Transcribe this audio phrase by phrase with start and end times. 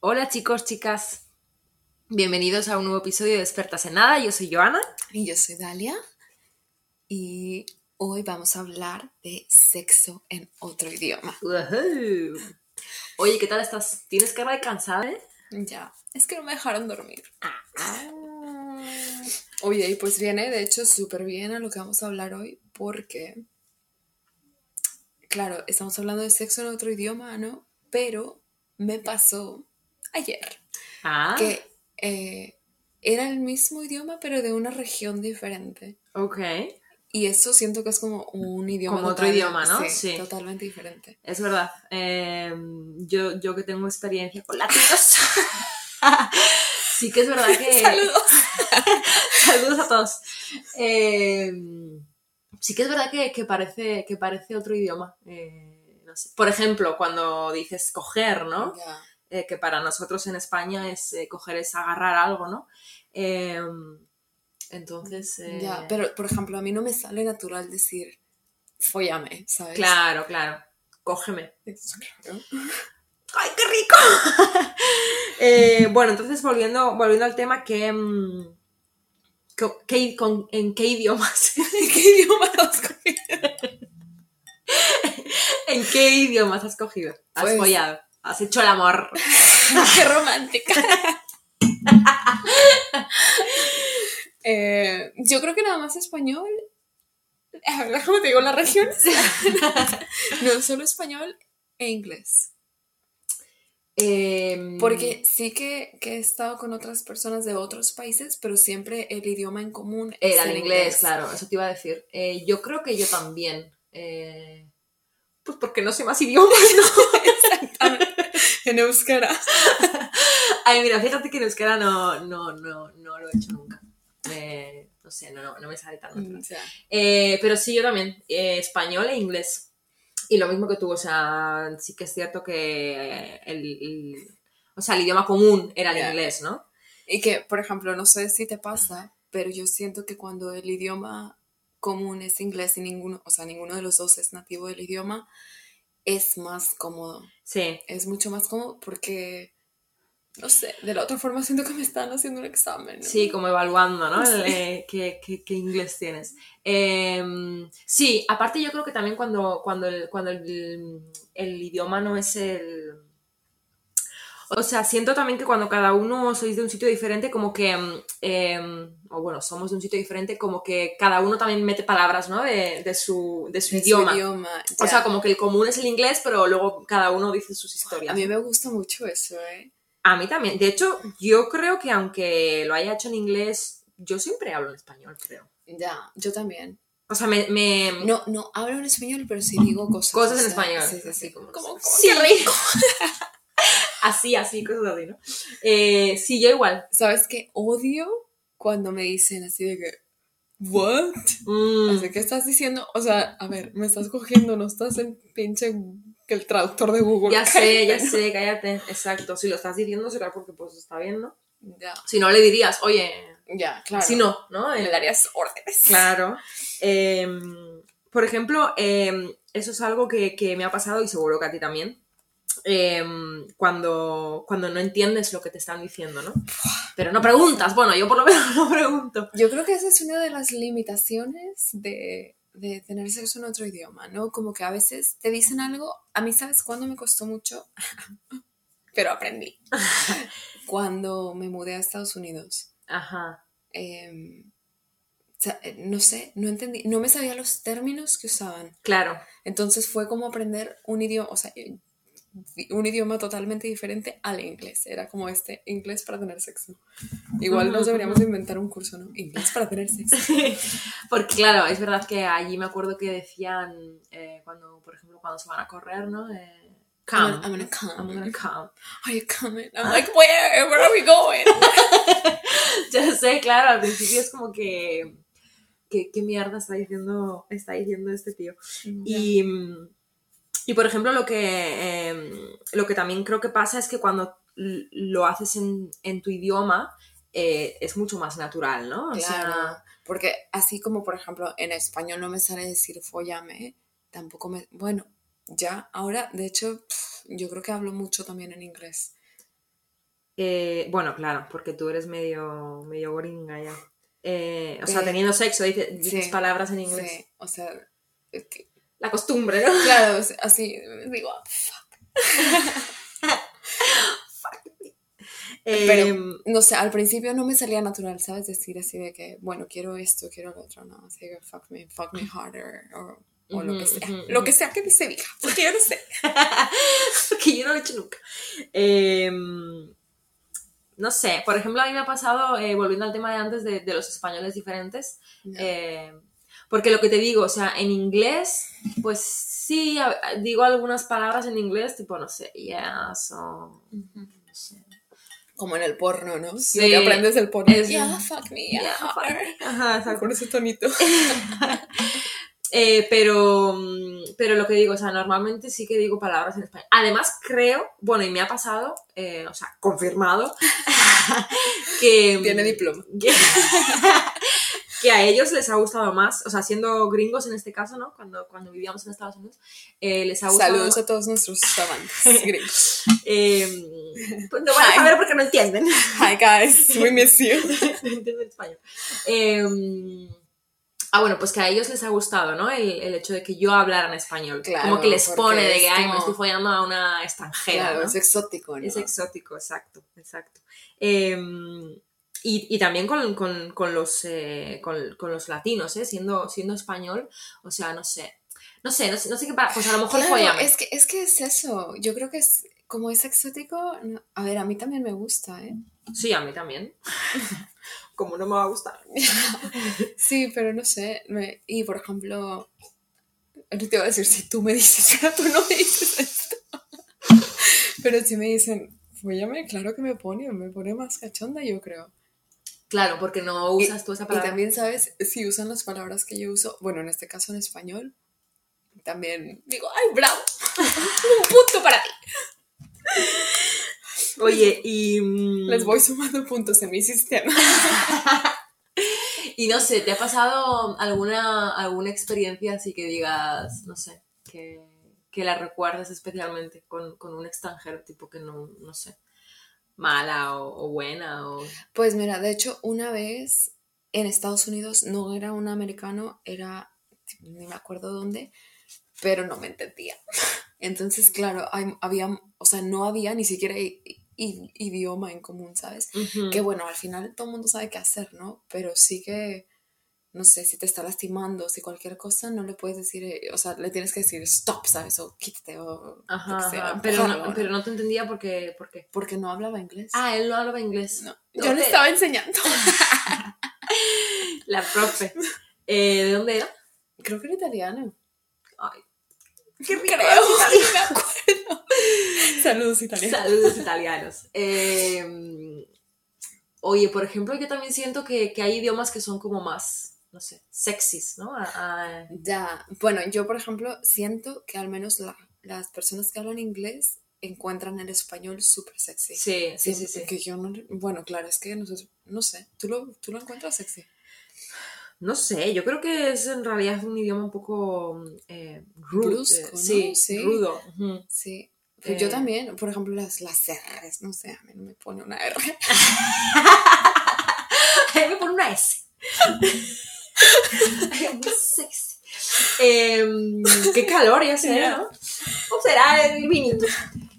[0.00, 1.26] Hola chicos, chicas.
[2.08, 4.22] Bienvenidos a un nuevo episodio de Expertas en Nada.
[4.22, 4.80] Yo soy Joana.
[5.10, 5.94] Y yo soy Dalia.
[7.08, 11.36] Y hoy vamos a hablar de sexo en otro idioma.
[11.42, 12.38] Ujú.
[13.18, 14.04] Oye, ¿qué tal estás?
[14.08, 15.10] ¿Tienes cara de cansada?
[15.10, 15.20] eh?
[15.50, 17.22] Ya, es que no me dejaron dormir.
[17.40, 18.12] Ah.
[19.62, 22.60] Oye, y pues viene de hecho súper bien a lo que vamos a hablar hoy
[22.72, 23.46] porque,
[25.28, 27.66] claro, estamos hablando de sexo en otro idioma, ¿no?
[27.90, 28.42] Pero
[28.76, 29.66] me pasó
[30.16, 30.58] ayer
[31.02, 31.62] Ah, que
[32.02, 32.58] eh,
[33.00, 35.98] era el mismo idioma pero de una región diferente.
[36.14, 36.38] ok.
[37.12, 38.98] Y eso siento que es como un idioma.
[38.98, 39.80] Como otro idioma, ¿no?
[39.84, 40.16] Sí, Sí.
[40.18, 41.18] totalmente diferente.
[41.22, 41.70] Es verdad.
[41.90, 42.52] Eh,
[42.98, 45.16] yo, yo que tengo experiencia con latinos.
[46.98, 47.80] sí que es verdad que...
[47.80, 48.22] Saludos.
[49.46, 50.10] Saludos a todos.
[50.76, 51.52] Eh,
[52.60, 55.16] sí que es verdad que, que parece, que parece otro idioma.
[55.26, 56.30] Eh, no sé.
[56.36, 58.74] Por ejemplo, cuando dices coger, ¿no?
[59.28, 62.68] Eh, que para nosotros en España es eh, coger, es agarrar algo, ¿no?
[63.12, 63.60] Eh,
[64.70, 65.38] entonces...
[65.40, 68.18] eh, Ya, pero por ejemplo, a mí no me sale natural decir
[68.78, 69.74] follame, ¿sabes?
[69.74, 70.62] Claro, claro.
[71.02, 71.54] Cógeme.
[72.22, 72.38] Claro.
[73.34, 73.96] ¡Ay, qué rico!
[75.38, 78.56] Eh, bueno, entonces volviendo, volviendo al tema, que, mm,
[79.86, 81.52] ¿qué- con- ¿en qué idiomas?
[81.92, 83.22] ¿Qué idioma has cogido?
[85.68, 87.14] ¿En qué idiomas has cogido?
[87.34, 88.00] ¿Has Pues- follado?
[88.26, 89.10] ¿Has hecho el amor?
[89.94, 90.74] ¡Qué romántica!
[94.48, 96.48] Eh, yo creo que nada más español.
[97.64, 99.02] A ver, ¿Cómo te digo las regiones?
[100.42, 101.36] no, solo español
[101.78, 102.52] e inglés.
[103.96, 109.08] Eh, Porque sí que, que he estado con otras personas de otros países, pero siempre
[109.10, 112.04] el idioma en común es Era el inglés, claro, eso te iba a decir.
[112.12, 113.72] Eh, yo creo que yo también.
[113.90, 114.70] eh,
[115.46, 116.82] pues porque no sé más idiomas, ¿no?
[118.64, 119.30] En euskera.
[120.64, 123.80] Ay, mira, fíjate que en euskera no, no, no, no lo he hecho nunca.
[124.30, 126.42] Eh, no sé, no, no, no me sale tan.
[126.42, 126.58] Ya.
[126.90, 129.72] Eh, pero sí, yo también, eh, español e inglés.
[130.28, 134.38] Y lo mismo que tú, o sea, sí que es cierto que el, el-
[134.74, 136.08] o sea, el idioma común era el Ya.
[136.10, 136.64] inglés, ¿no?
[137.06, 140.68] Y que, por ejemplo, no sé si te pasa, pero yo siento que cuando el
[140.68, 141.38] idioma
[141.86, 145.28] común es inglés y ninguno, o sea, ninguno de los dos es nativo del idioma,
[146.04, 147.22] es más cómodo.
[147.44, 149.54] Sí, Es mucho más cómodo porque,
[150.38, 152.96] no sé, de la otra forma siento que me están haciendo un examen.
[153.00, 153.06] ¿no?
[153.06, 154.20] sí, como evaluando, ¿no?
[154.22, 154.52] El, Sí.
[154.52, 156.34] eh, qué, qué- qué inglés tienes.
[156.64, 157.22] Eh,
[157.86, 161.00] sí, aparte yo creo que también cuando, cuando, el, cuando el,
[161.34, 163.05] el idioma no es el...
[164.48, 167.76] O sea, siento también que cuando cada uno sois de un sitio diferente, como que,
[168.20, 168.60] eh,
[169.10, 172.42] o bueno, somos de un sitio diferente, como que cada uno también mete palabras, ¿no?
[172.42, 174.14] De, de su, de su De su idioma.
[174.14, 174.48] idioma,
[174.78, 177.74] O sea, como que el común es el inglés, pero luego cada uno dice sus
[177.74, 178.12] historias.
[178.12, 179.72] A mí me gusta mucho eso, ¿eh?
[180.04, 180.58] A mí también.
[180.58, 184.76] De hecho, yo creo que aunque lo haya hecho en inglés, yo siempre hablo en
[184.76, 185.50] español, creo.
[185.66, 186.78] Ya, yo también.
[187.08, 187.46] O sea, me...
[187.50, 190.12] me- No, no hablo en español, pero sí digo cosas.
[190.12, 190.82] Cosas en o sea, español.
[190.88, 191.32] Sí, sí, sí.
[191.32, 192.06] como- Como, como, Sí.
[192.08, 192.52] qué rico.
[194.08, 195.18] Así, así, cosas así, ¿no?
[195.62, 196.86] Eh, sí, yo igual.
[196.90, 197.50] ¿Sabes qué?
[197.54, 198.06] Odio
[198.56, 199.90] cuando me dicen así de que,
[200.60, 201.12] ¿what?
[201.46, 205.74] Mm, que estás diciendo, o sea, a ver, me estás cogiendo, no estás en pinche
[206.26, 207.32] que el traductor de Google.
[207.32, 208.74] ya sé, ya sé, cállate.
[208.88, 209.36] Exacto.
[209.36, 211.36] Si lo estás diciendo será porque pues está bien, ¿no?
[211.60, 213.10] Ya, Si no, le dirías, oye,
[213.56, 214.04] ya, claro.
[214.06, 214.74] si no, ¿no?
[214.74, 215.82] Le El- darías órdenes.
[215.86, 216.36] Claro.
[216.80, 217.26] Eh,
[218.10, 219.12] por ejemplo, eh,
[219.52, 222.02] eso es algo que, que me ha pasado y seguro que a ti también.
[222.64, 223.04] Eh,
[223.56, 226.32] cuando, cuando no entiendes lo que te están diciendo, ¿no?
[226.96, 229.30] Pero no preguntas, bueno, yo por lo menos no pregunto.
[229.34, 233.66] Yo creo que esa es una de las limitaciones de, de tener sexo en otro
[233.66, 234.30] idioma, ¿no?
[234.30, 237.66] Como que a veces te dicen algo, a mí, ¿sabes cuándo me costó mucho?
[238.94, 239.58] Pero aprendí.
[240.66, 242.72] Cuando me mudé a Estados Unidos.
[242.88, 243.44] Ajá.
[243.72, 244.44] eh,
[245.38, 248.76] sea, eh, no sé, no entendí, no me sabía los términos que usaban.
[248.82, 249.18] Claro.
[249.44, 251.52] Entonces fue como aprender un idioma, o sea,
[252.70, 254.86] un idioma totalmente diferente al inglés.
[254.86, 256.74] Era como este inglés para tener sexo.
[257.40, 259.10] Igual nos deberíamos inventar un curso, ¿no?
[259.14, 260.16] Inglés para tener sexo.
[261.10, 263.74] Porque claro, es verdad que allí me acuerdo que decían,
[264.10, 266.32] eh, cuando, por ejemplo, cuando se van a correr, ¿no?
[266.32, 266.72] Eh,
[267.08, 267.32] come.
[267.42, 267.92] I'm gonna come.
[267.98, 268.68] I'm gonna come.
[269.04, 269.70] Are you coming?
[269.74, 270.68] I'm like, where?
[270.68, 271.44] Where are we going?
[272.92, 275.14] Ya sé, claro, al principio es como que...
[275.90, 278.54] que- ¿Qué mierda está diciendo, está diciendo este tío?
[278.84, 279.88] Y, mm,
[280.66, 284.36] y, por ejemplo, lo que, eh, lo que también creo que pasa es que cuando
[284.54, 286.94] lo haces en, en tu idioma
[287.32, 289.08] eh, es mucho más natural, ¿no?
[289.10, 289.22] O Claro.
[289.52, 293.76] sea, Porque así como, por ejemplo, en español no me sale decir follame,
[294.10, 294.66] tampoco me...
[294.70, 295.06] Bueno,
[295.46, 296.86] ya, ahora, de hecho,
[297.26, 299.14] yo creo que hablo mucho también en inglés.
[300.38, 303.74] Eh, bueno, claro, porque tú eres medio, medio gringa ya.
[304.22, 307.10] Eh, o sea, teniendo sexo, dices, dices Sí, palabras en inglés.
[307.10, 307.70] Sí, o sea,
[308.98, 309.72] La costumbre, ¿no?
[309.84, 311.86] claro, así digo, fuck.
[315.64, 318.46] Pero- Em, No sé, al principio no me salía natural, ¿sabes?
[318.46, 321.88] Decir así de que, bueno, quiero esto, quiero lo otro, no, así que fuck me,
[321.88, 323.18] fuck me harder, o,
[323.50, 324.08] o lo que sea.
[324.28, 326.00] Lo que sea que se diga, porque yo no sé.
[327.42, 328.18] que yo no lo he hecho nunca.
[328.72, 329.92] Em,
[330.98, 333.64] no sé, por ejemplo, a mí me ha pasado, eh, volviendo al tema de antes
[333.64, 335.60] de, de los españoles diferentes, No.
[336.68, 338.66] Porque lo que te digo, o sea, en inglés,
[339.02, 344.84] pues sí, a- digo algunas palabras en inglés, tipo, no sé, yes, o no sé.
[345.56, 346.58] Como en el porno, ¿no?
[346.58, 346.80] Sí.
[346.80, 347.74] Que aprendes el porno.
[347.74, 349.46] Es- yeah, fuck me, yeah, Yeah, harder.
[349.64, 350.20] Ajá, exacto.
[350.20, 350.86] Con ese tonito.
[352.72, 356.64] Eh, pero, mm, pero lo que digo, o sea, normalmente sí que digo palabras en
[356.64, 356.86] español.
[356.90, 360.52] Además, creo, bueno, y me ha pasado, eh, o sea, confirmado,
[362.00, 363.04] que, Tiene diploma.
[363.20, 363.30] que,
[365.06, 368.12] que a ellos les ha gustado más, o sea, siendo gringos en este caso, ¿no?
[368.16, 369.56] Cuando, cuando vivíamos en Estados Unidos,
[370.00, 373.02] eh, les ha gustado Saludos a todos nuestros amantes gringos.
[373.24, 375.86] eh, pues no van a saber porque no entienden.
[375.86, 377.54] Hi guys, we miss you.
[378.02, 378.80] no entienden español.
[379.28, 380.28] Eh,
[381.12, 382.68] ah, bueno, pues que a ellos les ha gustado, ¿no?
[382.68, 384.60] El, el hecho de que yo hablara en español.
[384.62, 387.90] Claro, como que les pone de que, ay, me estoy follando a una extranjera.
[387.90, 388.06] Claro, ¿no?
[388.06, 388.84] es exótico, ¿no?
[388.84, 390.62] Es exótico, exacto, exacto.
[390.98, 391.36] Eh,
[392.48, 396.04] y, y también con, con- con los, eh, con, con los latinos, ¿eh?
[396.04, 397.28] Siendo, siendo español,
[397.62, 398.34] o sea, no sé.
[398.82, 399.72] No sé, no sé, no sé qué para.
[399.74, 401.94] Pues a lo mejor Claro, es que, es que es eso.
[401.98, 405.62] Yo creo que es, como es exótico, no- a ver, a mí también me gusta,
[405.64, 405.74] ¿eh?
[406.14, 406.94] Sí, a mí también.
[408.14, 408.98] Como no me va a gustar.
[410.16, 411.22] Sí, pero no sé.
[411.28, 412.70] me- y por ejemplo,
[413.70, 416.56] no te iba a decir si tú me dices, pero tú no me dices esto.
[418.02, 422.10] Pero si me dicen, fóllame, claro que me pone, me pone más cachonda, yo creo.
[422.88, 424.48] Claro, porque no usas tú esa Y palabra.
[424.50, 425.14] también, ¿sabes?
[425.20, 428.14] Si usan las palabras que yo uso, bueno, en este caso en español,
[429.04, 430.38] también digo, ¡ay, bravo!
[430.78, 432.08] Un punto para ti.
[434.40, 435.20] Oye, y.
[435.20, 437.52] mm, Les voy sumando puntos en mi sistema.
[439.58, 444.78] Y no sé, ¿te ha pasado alguna, alguna experiencia así que digas, no sé, que,
[445.30, 449.16] que la recuerdes especialmente con, con un extranjero, tipo que no, no sé,
[449.96, 451.64] mala o, o buena o...
[451.92, 453.72] Pues mira, de hecho, una vez
[454.12, 456.90] en Estados Unidos no era un americano, era,
[457.40, 458.52] ni me acuerdo dónde,
[459.20, 460.14] pero no me entendía.
[460.78, 462.28] Entonces, claro, hay- había,
[462.58, 464.02] o sea, no había ni siquiera i-
[464.36, 466.10] i- idioma en común, ¿sabes?
[466.50, 468.64] Que bueno, al final todo el mundo sabe qué hacer, ¿no?
[468.68, 469.66] Pero sí que,
[470.32, 473.58] no sé, si te está lastimando, si cualquier cosa, no le puedes decir, eh, o
[473.58, 475.18] sea, le tienes que decir stop, ¿sabes?
[475.18, 478.74] O quítate, o lo Ajá, que sea, ajá, pero, no, pero no te entendía porque,
[478.76, 479.08] ¿por qué?
[479.10, 480.10] Porque no hablaba inglés.
[480.14, 481.22] Ah, él no hablaba inglés.
[481.22, 481.34] no.
[481.54, 482.58] Yo le estaba enseñando.
[484.66, 485.32] La profe.
[485.86, 486.68] Eh, ¿De dónde era?
[487.22, 488.12] Creo que era italiano.
[488.78, 489.00] Ay,
[489.78, 490.14] qué rico.
[490.16, 491.84] Creo, sí, me acuerdo.
[492.62, 493.40] Saludos italianos.
[493.40, 494.46] Saludos italianos.
[494.52, 495.88] Eh,
[496.80, 500.40] oye, por ejemplo, yo también siento que, que hay idiomas que son como más, no
[500.42, 501.56] sé, sexys, ¿no?
[501.56, 506.38] A- a- Ya, bueno, yo por ejemplo siento que al menos la- las personas que
[506.40, 509.34] hablan inglés encuentran el español súper sexy.
[509.34, 510.26] sí, sí, sí, sí.
[510.26, 513.76] Que yo no, bueno, claro, es que nosotros, no sé, ¿tú lo, tú lo encuentras
[513.76, 514.04] sexy?
[515.20, 519.26] No sé, yo creo que es en realidad un idioma un poco eh, rude.
[519.28, 519.78] Brusco, eh, ¿no?
[519.78, 520.38] sí, Sí.
[520.42, 520.78] rudo.
[521.30, 521.72] Sí.
[522.04, 522.28] Yo Eh.
[522.28, 523.62] también, por ejemplo, las, las
[524.02, 525.56] R's, no sé, a mí no me pone una R.
[528.14, 528.96] A mí me pone una S.
[531.34, 532.16] Muy sexy.
[532.78, 533.62] Em,
[533.94, 535.04] qué calor ya será, ¿no?
[535.08, 536.86] ¿O será el vinito?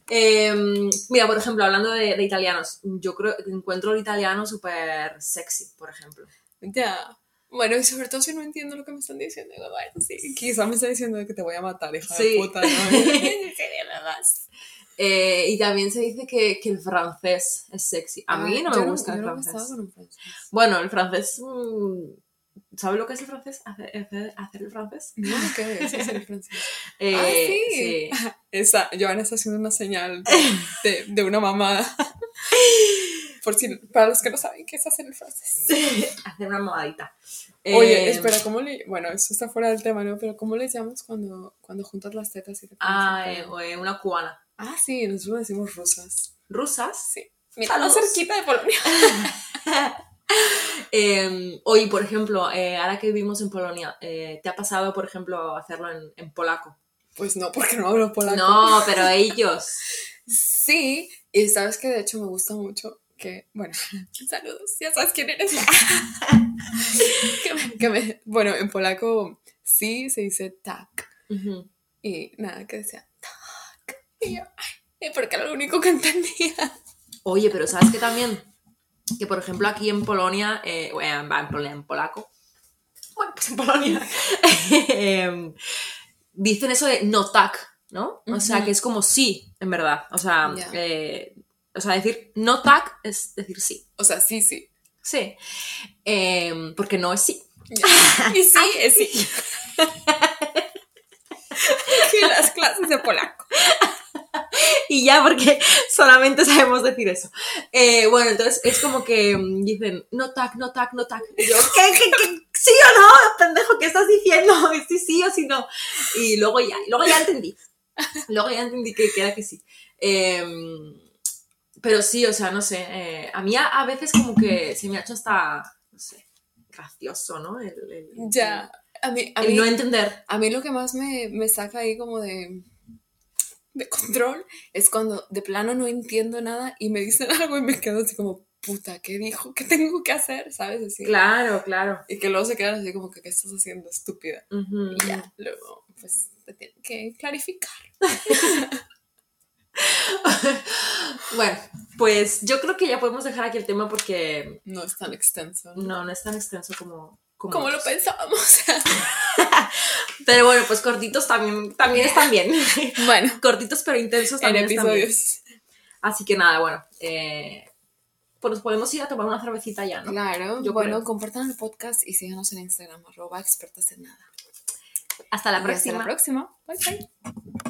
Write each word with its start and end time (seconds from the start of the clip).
Em, 0.10 0.90
mira, 1.10 1.28
por 1.28 1.38
ejemplo, 1.38 1.64
hablando 1.66 1.92
de, 1.92 2.16
de 2.16 2.24
italianos, 2.24 2.80
yo 2.84 3.14
creo 3.14 3.36
que 3.38 3.50
encuentro 3.52 3.94
el 3.94 4.00
italiano 4.00 4.46
súper 4.46 5.22
sexy, 5.22 5.66
por 5.78 5.90
ejemplo. 5.90 6.26
Ya. 6.62 7.18
Bueno, 7.50 7.78
y 7.78 7.84
sobre 7.84 8.10
todo 8.10 8.22
si 8.22 8.34
no 8.34 8.42
entiendo 8.42 8.76
lo 8.76 8.84
que 8.84 8.92
me 8.92 9.00
están 9.00 9.18
diciendo, 9.18 9.54
bueno, 9.58 9.92
sí, 10.06 10.36
quizá 10.36 10.66
me 10.66 10.76
está 10.76 10.88
diciendo 10.88 11.18
que 11.26 11.34
te 11.34 11.42
voy 11.42 11.56
a 11.56 11.62
matar, 11.62 11.96
hija 11.96 12.14
Sí. 12.18 12.34
de 12.34 12.38
puta, 12.40 12.62
¿no? 12.62 12.68
Eh, 15.00 15.46
y 15.50 15.58
también 15.60 15.92
se 15.92 16.00
dice 16.00 16.26
que, 16.26 16.60
que 16.60 16.70
el 16.70 16.80
francés 16.82 17.66
es 17.72 17.84
sexy. 17.88 18.24
A 18.28 18.38
mí 18.40 18.58
Ah, 18.66 18.70
no 18.70 18.76
yo 18.76 18.82
me 18.86 18.92
gusta 18.92 19.14
el 19.14 19.22
no 19.22 19.28
francés. 19.28 19.68
francés. 19.68 20.18
Bueno, 20.52 20.80
el 20.80 20.90
francés. 20.90 21.40
¿Sabes 22.76 23.00
lo 23.00 23.06
que 23.08 23.14
es 23.14 23.20
el 23.22 23.26
francés? 23.28 23.62
¿Hacer, 23.66 23.92
hacer- 23.98 24.34
hacer 24.38 24.64
el 24.64 24.72
francés? 24.72 25.14
No, 25.16 25.36
¿qué 25.56 25.74
es? 25.84 25.94
Es 25.94 26.08
el 26.08 26.26
francés. 26.26 26.56
Eh, 27.00 27.16
Ah, 27.16 27.26
sí. 27.30 28.10
Esa, 28.52 28.90
Joana 29.00 29.22
está 29.22 29.36
haciendo 29.36 29.60
una 29.60 29.72
señal 29.72 30.24
de, 30.84 31.06
de 31.08 31.24
una 31.24 31.40
mamada. 31.40 31.86
Por 33.44 33.56
si, 33.56 33.76
para 33.78 34.08
los 34.08 34.22
que 34.22 34.30
no 34.30 34.38
saben 34.38 34.66
qué 34.66 34.76
es 34.76 34.86
hacer 34.88 35.06
el 35.06 35.14
francés. 35.16 35.66
sí. 35.68 36.06
hacer 36.26 36.48
una 36.48 36.60
mamadita. 36.60 37.16
Oye, 37.66 38.08
Eh, 38.08 38.10
espera, 38.12 38.38
¿cómo 38.44 38.62
le...? 38.62 38.84
Bueno, 38.88 39.10
eso 39.10 39.28
está 39.34 39.48
fuera 39.50 39.70
del 39.70 39.82
tema, 39.84 40.04
¿no? 40.04 40.18
Pero 40.18 40.36
¿cómo 40.38 40.56
les 40.56 40.74
llamas 40.74 41.04
cuando, 41.04 41.56
cuando 41.62 41.84
juntas 41.84 42.14
las 42.14 42.32
tetas 42.32 42.58
y 42.64 42.68
te 42.68 42.76
pones 42.76 42.80
Ah, 42.82 43.26
eh, 43.32 43.46
eh, 43.64 43.78
una 43.78 44.00
cubana. 44.00 44.38
Ah, 44.58 44.76
sí, 44.84 45.08
nosotros 45.08 45.40
decimos 45.40 45.76
rusas. 45.76 46.36
¿Rusas? 46.50 46.98
Sí. 47.14 47.30
Mira, 47.56 47.74
Saludos. 47.76 47.94
cerquita 48.14 48.36
de 48.36 48.44
Polonia. 48.44 48.78
Eh, 50.92 51.60
oye, 51.64 51.88
por 51.88 52.04
ejemplo, 52.04 52.52
eh, 52.52 52.78
ahora 52.78 53.00
que 53.00 53.08
vivimos 53.12 53.42
en 53.42 53.50
Polonia, 53.50 53.96
eh, 54.02 54.40
¿te 54.44 54.50
ha 54.50 54.56
pasado, 54.56 54.94
por 54.94 55.06
ejemplo, 55.06 55.56
hacerlo 55.56 55.90
en, 55.92 56.12
en 56.18 56.32
polaco? 56.34 56.78
Pues 57.16 57.36
no, 57.36 57.52
porque 57.52 57.78
no 57.78 57.88
hablo 57.88 58.14
polaco. 58.14 58.38
No, 58.38 58.82
pero 58.86 59.08
ellos. 59.08 59.66
Sí, 60.28 61.10
y 61.32 61.48
sabes 61.50 61.78
que 61.78 61.88
de 61.88 62.02
hecho 62.02 62.20
me 62.20 62.28
gusta 62.28 62.54
mucho 62.54 63.00
que, 63.18 63.48
bueno, 63.54 63.74
saludos, 64.30 64.76
ya 64.80 64.94
sabes 64.94 65.12
quién 65.14 65.30
eres. 65.30 65.52
que 67.44 67.54
me- 67.54 67.74
que 67.78 67.90
me- 67.90 68.22
bueno, 68.26 68.56
en 68.56 68.70
polaco 68.70 69.42
sí 69.64 70.10
se 70.10 70.22
dice 70.22 70.50
tak. 70.52 71.08
Y 72.02 72.32
nada, 72.38 72.66
que 72.68 72.78
decía 72.78 73.08
tak. 73.20 73.98
Y 74.22 74.38
yo, 74.38 74.44
ay, 75.02 75.10
porque 75.14 75.36
era 75.36 75.46
lo 75.46 75.54
único 75.54 75.80
que 75.82 75.90
entendía. 75.90 76.72
Oye, 77.24 77.50
pero 77.50 77.68
¿sabes 77.68 77.92
qué 77.92 77.98
también? 77.98 78.42
Que 79.18 79.28
por 79.28 79.40
ejemplo 79.40 79.68
aquí 79.68 79.90
en 79.90 80.04
Polonia, 80.04 80.62
eh, 80.64 80.90
bueno, 80.94 81.22
en, 81.22 81.32
en 81.32 81.48
Polonia, 81.48 81.72
en 81.72 81.84
polaco, 81.84 82.30
bueno, 83.16 83.32
pues 83.34 83.50
en 83.50 83.56
Polonia, 83.56 84.08
em, 84.90 85.54
dicen 86.34 86.72
eso 86.72 86.86
de 86.86 87.04
no 87.04 87.30
tak, 87.32 87.58
¿no? 87.90 88.22
O 88.28 88.40
sea, 88.40 88.64
que 88.64 88.72
es 88.72 88.82
como 88.82 89.02
sí, 89.02 89.54
en 89.60 89.70
verdad. 89.70 90.04
O 90.12 90.18
sea, 90.18 90.54
eh, 90.74 91.36
o 91.74 91.82
sea, 91.82 91.94
decir 91.94 92.32
no 92.36 92.62
tak 92.62 93.00
es 93.04 93.34
decir 93.36 93.60
sí. 93.62 93.88
O 93.96 94.04
sea, 94.04 94.20
sí, 94.20 94.42
sí. 94.42 94.70
Sí. 95.02 95.36
Em, 96.04 96.76
porque 96.76 96.98
no 96.98 97.14
es 97.14 97.22
sí. 97.22 97.42
Y 98.36 98.44
sí, 98.44 98.72
es 98.78 98.94
sí. 98.94 99.28
y 102.14 102.22
las 102.28 102.52
clases 102.52 102.90
de 102.90 102.98
polaco. 103.00 103.46
Y 104.90 105.04
ya, 105.06 105.22
porque 105.24 105.60
solamente 105.94 106.46
sabemos 106.46 106.82
decir 106.84 107.10
eso. 107.10 107.30
Eh, 107.72 108.08
bueno, 108.08 108.30
entonces 108.32 108.62
es 108.64 108.80
como 108.80 109.04
que 109.04 109.36
mm, 109.38 109.64
dicen, 109.66 110.06
no 110.12 110.32
tac, 110.34 110.56
no 110.56 110.72
tac, 110.72 110.94
no 110.94 111.06
tac. 111.08 111.22
Y 111.38 111.46
yo, 111.48 111.56
¿qué, 111.76 111.92
qué, 111.98 112.12
qué? 112.12 112.40
¿Sí 112.54 112.72
o 112.72 113.02
no? 113.02 113.08
Pendejo, 113.38 113.78
¿qué 113.80 113.86
estás 113.88 114.08
diciendo? 114.08 114.54
Sí, 114.88 114.98
sí 115.00 115.24
o 115.24 115.30
sí 115.32 115.46
no. 115.48 115.68
Y 116.16 116.38
luego 116.38 116.60
ya, 116.62 116.76
luego 116.88 117.06
ya 117.06 117.20
entendí. 117.20 117.56
Luego 118.30 118.50
ya 118.50 118.62
entendí 118.62 118.94
que, 118.94 119.12
que 119.14 119.22
era 119.22 119.36
que 119.36 119.44
sí. 119.44 119.62
Em, 120.00 120.94
pero 121.82 122.02
sí, 122.02 122.26
o 122.26 122.34
sea, 122.34 122.52
no 122.52 122.62
sé. 122.62 122.86
eh, 122.90 123.32
a 123.34 123.42
mí 123.42 123.56
a, 123.56 123.68
a 123.68 123.86
veces 123.86 124.12
como 124.12 124.36
que 124.36 124.76
se 124.76 124.90
me 124.90 124.98
ha 124.98 125.02
hecho 125.02 125.14
hasta, 125.14 125.64
no 125.92 126.00
sé, 126.00 126.26
gracioso, 126.70 127.40
¿no? 127.40 127.60
El, 127.60 127.68
el- 127.92 128.10
Ya. 128.32 128.72
A 129.02 129.12
mí, 129.12 129.32
a 129.36 129.42
el 129.42 129.50
mí, 129.50 129.54
no 129.56 129.64
entender. 129.66 130.24
a 130.28 130.38
mí 130.40 130.50
lo 130.50 130.62
que 130.62 130.72
más 130.72 130.96
me, 130.96 131.30
me 131.32 131.48
saca 131.50 131.80
ahí 131.80 131.98
como 131.98 132.20
de, 132.20 132.64
de 133.78 133.90
control 133.90 134.46
es 134.74 134.90
cuando 134.90 135.26
de 135.30 135.42
plano 135.42 135.76
no 135.76 135.88
entiendo 135.88 136.42
nada 136.42 136.76
y 136.80 136.90
me 136.90 137.02
dicen 137.02 137.32
algo 137.32 137.58
y 137.58 137.62
me 137.62 137.80
quedo 137.80 138.04
así 138.04 138.16
como, 138.16 138.46
puta, 138.62 139.00
¿qué 139.00 139.18
dijo? 139.18 139.54
¿Qué 139.54 139.64
tengo 139.64 140.04
que 140.04 140.12
hacer? 140.12 140.52
¿Sabes? 140.52 140.86
Así. 140.86 141.06
Claro, 141.06 141.64
claro. 141.64 142.00
Y 142.08 142.20
que 142.20 142.30
luego 142.30 142.46
se 142.46 142.58
quedan 142.58 142.82
así 142.82 142.94
como 142.94 143.10
que, 143.10 143.22
¿qué 143.22 143.30
estás 143.30 143.52
haciendo, 143.52 143.90
estúpida? 143.90 144.46
Y 144.52 145.08
ya, 145.08 145.34
luego, 145.38 145.86
pues, 146.00 146.30
te 146.46 146.54
tienen 146.54 146.82
que 146.82 147.16
clarificar. 147.18 147.72
Bueno, 151.36 151.58
pues 151.98 152.42
yo 152.42 152.60
creo 152.60 152.78
que 152.78 152.88
ya 152.88 153.00
podemos 153.00 153.24
dejar 153.24 153.46
aquí 153.46 153.58
el 153.58 153.66
tema 153.66 153.88
porque 153.88 154.62
No 154.66 154.84
es 154.84 154.98
tan 154.98 155.14
extenso. 155.14 155.74
¿no? 155.76 155.84
no, 155.84 156.06
no 156.06 156.12
es 156.12 156.24
tan 156.24 156.36
extenso 156.36 156.74
como... 156.78 157.20
Como, 157.38 157.54
Como 157.54 157.70
lo 157.70 157.80
pensábamos. 157.84 158.62
Pero 160.26 160.46
bueno, 160.46 160.64
pues 160.68 160.82
cortitos 160.82 161.28
también, 161.28 161.76
también 161.76 162.08
están 162.08 162.30
bien. 162.32 162.52
bueno, 163.06 163.32
cortitos 163.42 163.84
pero 163.84 163.98
intensos 163.98 164.42
en 164.42 164.48
también 164.48 164.66
están 164.66 164.86
bien. 164.86 164.98
episodios. 165.04 165.42
Así 166.02 166.26
que 166.26 166.38
nada, 166.38 166.60
bueno. 166.60 166.84
Eh, 167.00 167.64
pues 168.40 168.52
nos 168.52 168.62
podemos 168.62 168.94
ir 168.94 169.02
a 169.02 169.08
tomar 169.08 169.26
una 169.28 169.42
cervecita 169.42 169.86
ya, 169.86 170.02
¿no? 170.02 170.12
Claro, 170.12 170.64
Yo 170.64 170.74
bueno, 170.74 170.98
creo. 170.98 171.04
compartan 171.04 171.50
el 171.50 171.58
podcast 171.58 172.08
y 172.08 172.14
síganos 172.14 172.52
en 172.54 172.60
Instagram, 172.60 173.04
arroba 173.08 173.40
expertas 173.40 173.92
en 173.92 174.04
nada. 174.04 174.20
Hasta 175.32 175.52
la 175.52 175.60
Y 175.60 175.64
próxima. 175.64 175.98
Hasta 175.98 175.98
la 175.98 176.04
próxima. 176.06 176.56
Bye 176.68 176.78
bye. 177.24 177.68